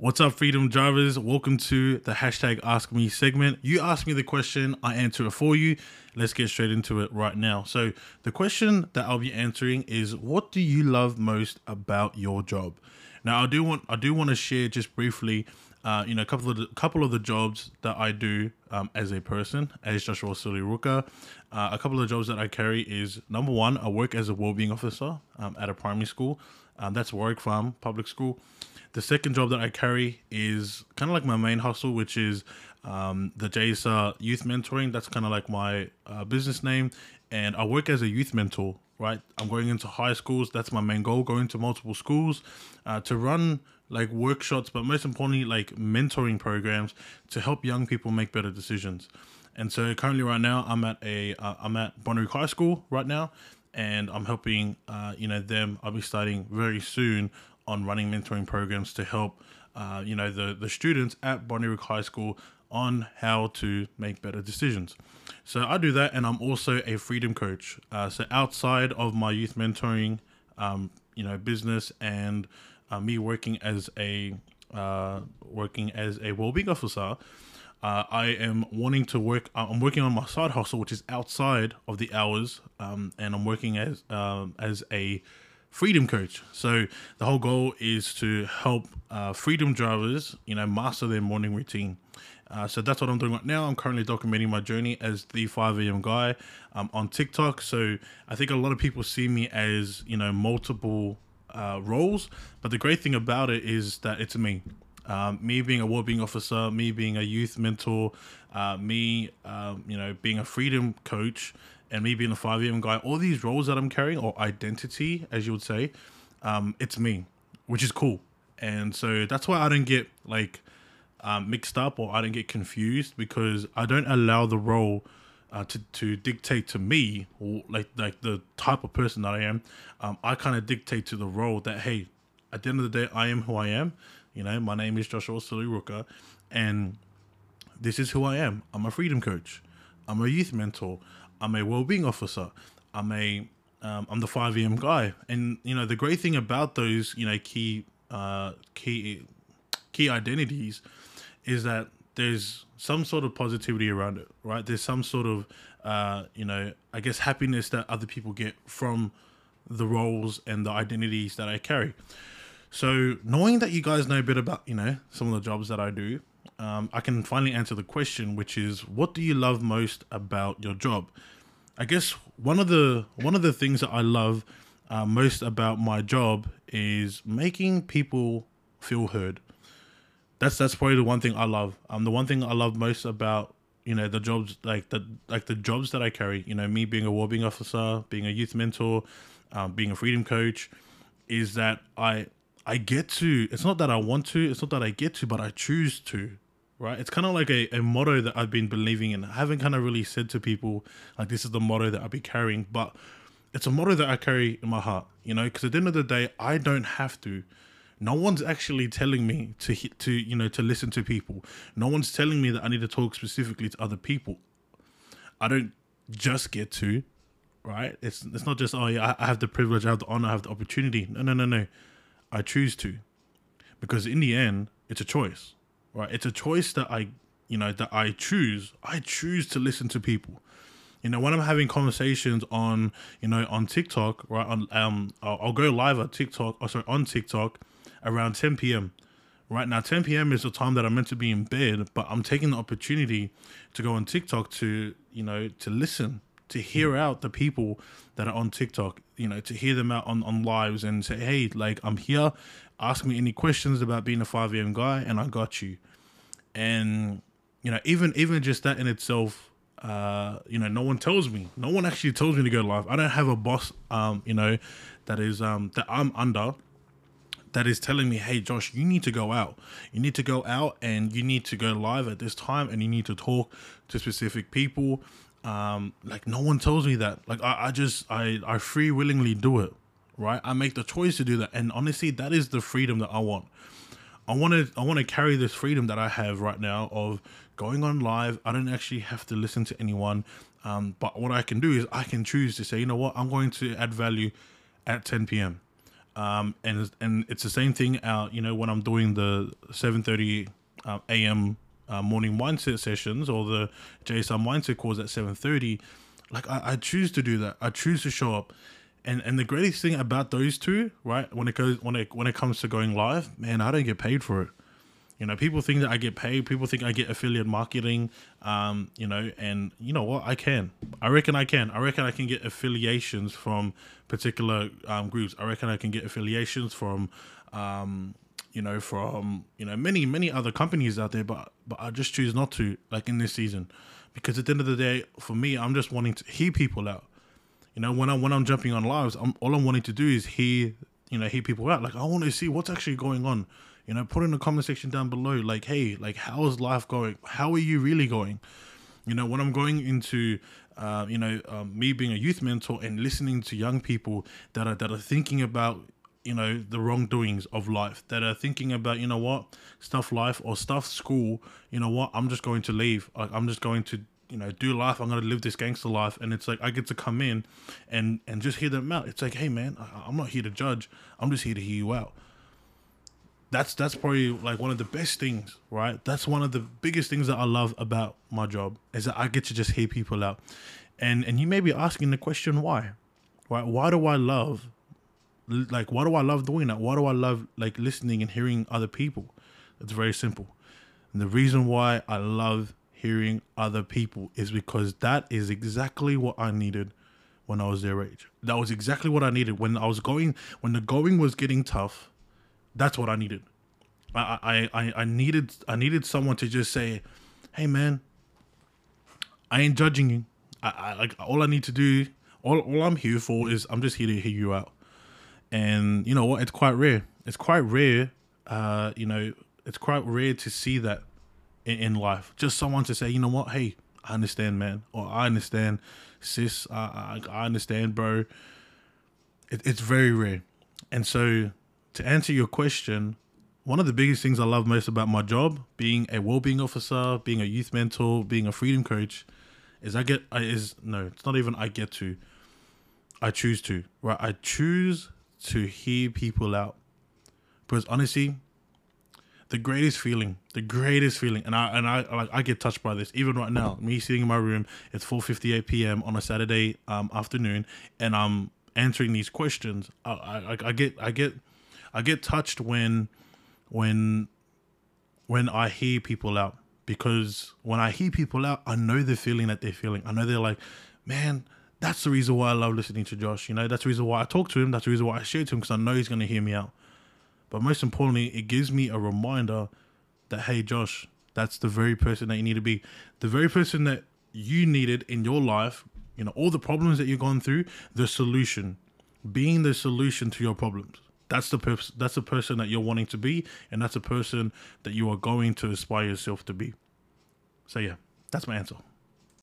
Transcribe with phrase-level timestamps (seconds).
[0.00, 1.18] What's up, Freedom Drivers?
[1.18, 3.58] Welcome to the hashtag Ask Me segment.
[3.62, 5.76] You ask me the question, I answer it for you.
[6.14, 7.64] Let's get straight into it right now.
[7.64, 7.92] So,
[8.22, 12.78] the question that I'll be answering is What do you love most about your job?
[13.24, 15.46] Now, I do want I do want to share just briefly,
[15.82, 18.90] uh, you know, a couple of the, couple of the jobs that I do um,
[18.94, 21.08] as a person, as Joshua Suli Ruka.
[21.50, 24.34] Uh, a couple of jobs that I carry is number one, I work as a
[24.34, 26.38] wellbeing officer um, at a primary school.
[26.78, 28.38] Um, that's Warwick Farm Public School.
[28.92, 32.44] The second job that I carry is kind of like my main hustle, which is
[32.84, 34.92] um, the JSA Youth Mentoring.
[34.92, 36.90] That's kind of like my uh, business name.
[37.30, 39.20] And I work as a youth mentor, right?
[39.36, 40.50] I'm going into high schools.
[40.50, 42.42] That's my main goal, going to multiple schools
[42.86, 46.94] uh, to run like workshops, but most importantly, like mentoring programs
[47.30, 49.08] to help young people make better decisions.
[49.56, 53.06] And so currently, right now, I'm at a am uh, at Bonnyrigg High School right
[53.06, 53.32] now,
[53.74, 55.78] and I'm helping uh, you know them.
[55.82, 57.30] I'll be starting very soon
[57.68, 59.40] on running mentoring programs to help
[59.76, 62.38] uh, you know the the students at Bonnyrigg High School
[62.70, 64.96] on how to make better decisions.
[65.44, 67.78] So I do that, and I'm also a freedom coach.
[67.90, 70.18] Uh, so outside of my youth mentoring,
[70.58, 72.46] um, you know, business and
[72.90, 74.34] uh, me working as a
[74.74, 77.16] uh, working as a well-being officer,
[77.82, 79.50] uh, I am wanting to work.
[79.54, 83.34] Uh, I'm working on my side hustle, which is outside of the hours, um, and
[83.34, 85.22] I'm working as um, as a
[85.70, 86.42] freedom coach.
[86.52, 86.86] So
[87.18, 91.96] the whole goal is to help uh, freedom drivers, you know, master their morning routine.
[92.50, 93.64] Uh, so that's what I'm doing right now.
[93.64, 96.00] I'm currently documenting my journey as the 5 a.m.
[96.00, 96.34] guy
[96.72, 97.60] um, on TikTok.
[97.60, 101.18] So I think a lot of people see me as, you know, multiple
[101.50, 102.30] uh, roles.
[102.62, 104.62] But the great thing about it is that it's me.
[105.06, 108.12] Um, me being a well-being officer, me being a youth mentor,
[108.54, 111.54] uh, me, um, you know, being a freedom coach,
[111.90, 112.80] and me being a 5 a.m.
[112.80, 115.92] guy, all these roles that I'm carrying, or identity, as you would say,
[116.42, 117.24] um, it's me,
[117.66, 118.20] which is cool.
[118.58, 120.60] And so that's why I don't get like
[121.20, 125.04] um, mixed up or I don't get confused because I don't allow the role
[125.52, 129.42] uh, to, to dictate to me or like like the type of person that I
[129.42, 129.62] am.
[130.00, 132.08] Um, I kind of dictate to the role that hey,
[132.52, 133.92] at the end of the day, I am who I am.
[134.34, 136.04] You know, my name is Joshua Saliruka,
[136.50, 136.96] and
[137.80, 138.62] this is who I am.
[138.72, 139.62] I'm a freedom coach.
[140.08, 140.98] I'm a youth mentor.
[141.40, 142.50] I'm a well-being officer.
[142.94, 143.48] I'm a
[143.80, 144.74] um, I'm the 5 a.m.
[144.74, 149.22] guy, and you know the great thing about those you know key uh, key
[149.92, 150.82] key identities
[151.44, 154.66] is that there's some sort of positivity around it, right?
[154.66, 155.46] There's some sort of
[155.84, 159.12] uh, you know I guess happiness that other people get from
[159.70, 161.94] the roles and the identities that I carry.
[162.70, 165.68] So knowing that you guys know a bit about you know some of the jobs
[165.68, 166.20] that I do,
[166.58, 170.62] um, I can finally answer the question, which is, what do you love most about
[170.64, 171.10] your job?
[171.76, 174.44] I guess one of the one of the things that I love
[174.90, 178.48] uh, most about my job is making people
[178.80, 179.38] feel heard.
[180.40, 181.78] That's that's probably the one thing I love.
[181.88, 183.54] Um, the one thing I love most about
[183.84, 186.42] you know the jobs like the like the jobs that I carry.
[186.48, 189.04] You know, me being a wellbeing officer, being a youth mentor,
[189.52, 190.68] um, being a freedom coach,
[191.28, 192.26] is that I
[192.66, 193.46] I get to.
[193.52, 194.50] It's not that I want to.
[194.50, 196.32] It's not that I get to, but I choose to
[196.78, 196.98] right?
[196.98, 199.24] It's kind of like a, a motto that I've been believing in.
[199.24, 200.84] I haven't kind of really said to people,
[201.18, 202.94] like, this is the motto that I'll be carrying, but
[203.52, 205.88] it's a motto that I carry in my heart, you know, because at the end
[205.88, 207.42] of the day, I don't have to.
[208.00, 211.44] No one's actually telling me to to you know to listen to people.
[211.74, 214.38] No one's telling me that I need to talk specifically to other people.
[215.40, 215.72] I don't
[216.08, 217.02] just get to,
[217.64, 217.96] right?
[218.00, 220.30] It's it's not just oh yeah I have the privilege, I have the honor, I
[220.30, 221.08] have the opportunity.
[221.10, 221.66] No no no no,
[222.30, 222.98] I choose to,
[223.80, 225.54] because in the end it's a choice
[225.94, 226.10] right?
[226.12, 227.08] It's a choice that I,
[227.48, 228.72] you know, that I choose.
[228.82, 230.40] I choose to listen to people.
[231.02, 234.46] You know, when I'm having conversations on, you know, on TikTok, right?
[234.46, 236.56] On um, I'll, I'll go live at TikTok.
[236.60, 237.60] Or oh, sorry, on TikTok,
[238.04, 238.92] around 10 p.m.
[239.50, 240.32] Right now, 10 p.m.
[240.32, 243.30] is the time that I'm meant to be in bed, but I'm taking the opportunity
[243.74, 247.78] to go on TikTok to, you know, to listen, to hear out the people
[248.16, 251.16] that are on TikTok, you know, to hear them out on, on lives and say,
[251.16, 252.32] hey, like, I'm here.
[252.80, 254.72] Ask me any questions about being a 5 a.m.
[254.72, 255.78] guy, and I got you
[256.58, 257.22] and
[257.62, 259.50] you know even even just that in itself
[259.82, 262.86] uh you know no one tells me no one actually tells me to go live
[262.88, 264.58] i don't have a boss um you know
[265.06, 266.54] that is um that i'm under
[267.52, 269.56] that is telling me hey josh you need to go out
[269.92, 272.82] you need to go out and you need to go live at this time and
[272.82, 273.54] you need to talk
[273.86, 275.00] to specific people
[275.44, 279.34] um like no one tells me that like i, I just i i free willingly
[279.34, 279.72] do it
[280.16, 283.10] right i make the choice to do that and honestly that is the freedom that
[283.12, 283.46] i want
[284.28, 287.22] I want to I want to carry this freedom that I have right now of
[287.56, 288.38] going on live.
[288.44, 290.24] I don't actually have to listen to anyone.
[290.64, 293.14] Um, but what I can do is I can choose to say, you know what,
[293.16, 294.30] I'm going to add value
[294.86, 295.62] at 10 p.m.
[296.14, 300.48] Um, and and it's the same thing out, you know, when I'm doing the 7:30
[300.84, 301.56] uh, a.m.
[301.88, 303.70] Uh, morning mindset sessions or the
[304.04, 305.80] JSR mindset calls at 7:30.
[306.30, 307.56] Like I, I choose to do that.
[307.60, 308.52] I choose to show up.
[309.04, 312.26] And and the greatest thing about those two, right, when it goes when it when
[312.26, 314.48] it comes to going live, man, I don't get paid for it.
[315.18, 316.46] You know, people think that I get paid.
[316.46, 318.10] People think I get affiliate marketing.
[318.42, 320.22] Um, you know, and you know what?
[320.24, 320.70] I can.
[321.02, 321.70] I reckon I can.
[321.72, 323.72] I reckon I can get affiliations from
[324.06, 325.34] particular um, groups.
[325.38, 327.10] I reckon I can get affiliations from,
[327.52, 328.14] um,
[328.58, 331.22] you know, from you know many many other companies out there.
[331.22, 332.76] But but I just choose not to.
[332.90, 333.70] Like in this season,
[334.14, 336.88] because at the end of the day, for me, I'm just wanting to hear people
[336.88, 337.04] out.
[337.76, 340.08] You know, when I when I'm jumping on lives, I'm all I'm wanting to do
[340.08, 340.74] is hear
[341.08, 341.84] you know hear people out.
[341.84, 343.46] Like I want to see what's actually going on
[343.86, 347.16] you know put in the comment section down below like hey like how's life going
[347.24, 348.38] how are you really going
[349.06, 350.38] you know when i'm going into
[350.76, 354.66] uh, you know um, me being a youth mentor and listening to young people that
[354.66, 355.80] are that are thinking about
[356.24, 360.40] you know the wrongdoings of life that are thinking about you know what stuff life
[360.44, 364.00] or stuff school you know what i'm just going to leave i'm just going to
[364.28, 366.70] you know do life i'm going to live this gangster life and it's like i
[366.70, 367.44] get to come in
[367.88, 370.50] and and just hear them out it's like hey man I, i'm not here to
[370.50, 372.12] judge i'm just here to hear you out
[373.50, 376.04] that's that's probably like one of the best things, right?
[376.04, 379.28] That's one of the biggest things that I love about my job is that I
[379.28, 380.40] get to just hear people out.
[380.98, 382.90] And and you may be asking the question why?
[383.48, 383.66] Right?
[383.66, 384.66] Why do I love
[385.48, 386.78] like why do I love doing that?
[386.78, 389.34] Why do I love like listening and hearing other people?
[389.80, 390.48] It's very simple.
[391.12, 396.38] And the reason why I love hearing other people is because that is exactly what
[396.38, 396.92] I needed
[397.46, 398.28] when I was their age.
[398.42, 401.64] That was exactly what I needed when I was going when the going was getting
[401.64, 402.10] tough
[402.78, 403.42] that's what I needed.
[404.14, 404.38] I,
[404.72, 407.02] I, I I needed I needed someone to just say,
[407.52, 408.00] "Hey, man,
[409.50, 410.24] I ain't judging you.
[410.62, 412.06] I, I like all I need to do.
[412.42, 414.72] All, all I'm here for is I'm just here to hear you out."
[415.50, 416.42] And you know what?
[416.42, 417.04] It's quite rare.
[417.26, 418.10] It's quite rare.
[418.46, 419.32] Uh, you know,
[419.64, 421.02] it's quite rare to see that
[421.64, 422.32] in, in life.
[422.36, 423.50] Just someone to say, "You know what?
[423.50, 425.78] Hey, I understand, man," or "I understand,
[426.20, 426.66] sis.
[426.70, 428.24] I I, I understand, bro."
[429.50, 430.42] It, it's very rare,
[430.90, 431.52] and so
[431.94, 433.16] to answer your question,
[433.64, 437.18] one of the biggest things I love most about my job, being a well-being officer,
[437.24, 439.26] being a youth mentor, being a freedom coach,
[439.82, 442.16] is I get I is no, it's not even I get to.
[443.20, 443.84] I choose to.
[444.00, 444.16] Right?
[444.20, 445.10] I choose
[445.44, 446.76] to hear people out.
[447.66, 448.36] Because honestly,
[449.50, 452.94] the greatest feeling, the greatest feeling, and I and I like I get touched by
[452.94, 453.78] this even right now.
[453.80, 456.02] Me sitting in my room, it's 4:58 p.m.
[456.02, 457.66] on a Saturday um, afternoon,
[457.98, 459.90] and I'm answering these questions.
[460.04, 461.34] I, I I get I get
[461.94, 463.08] I get touched when
[463.68, 464.28] when
[465.26, 466.56] when I hear people out
[466.86, 470.02] because when I hear people out, I know the feeling that they're feeling.
[470.06, 470.58] I know they're like,
[471.04, 471.44] man,
[471.80, 473.48] that's the reason why I love listening to Josh.
[473.48, 474.70] You know, that's the reason why I talk to him.
[474.70, 476.42] That's the reason why I share to him because I know he's going to hear
[476.42, 476.70] me out.
[477.50, 479.68] But most importantly, it gives me a reminder
[480.28, 482.82] that, hey, Josh, that's the very person that you need to be.
[483.20, 485.84] The very person that you needed in your life,
[486.16, 487.64] you know, all the problems that you've gone through,
[487.94, 488.76] the solution,
[489.32, 490.98] being the solution to your problems
[491.28, 494.52] that's the pers- that's the person that you're wanting to be and that's a person
[494.82, 496.74] that you are going to aspire yourself to be
[497.66, 497.94] so yeah
[498.30, 498.76] that's my answer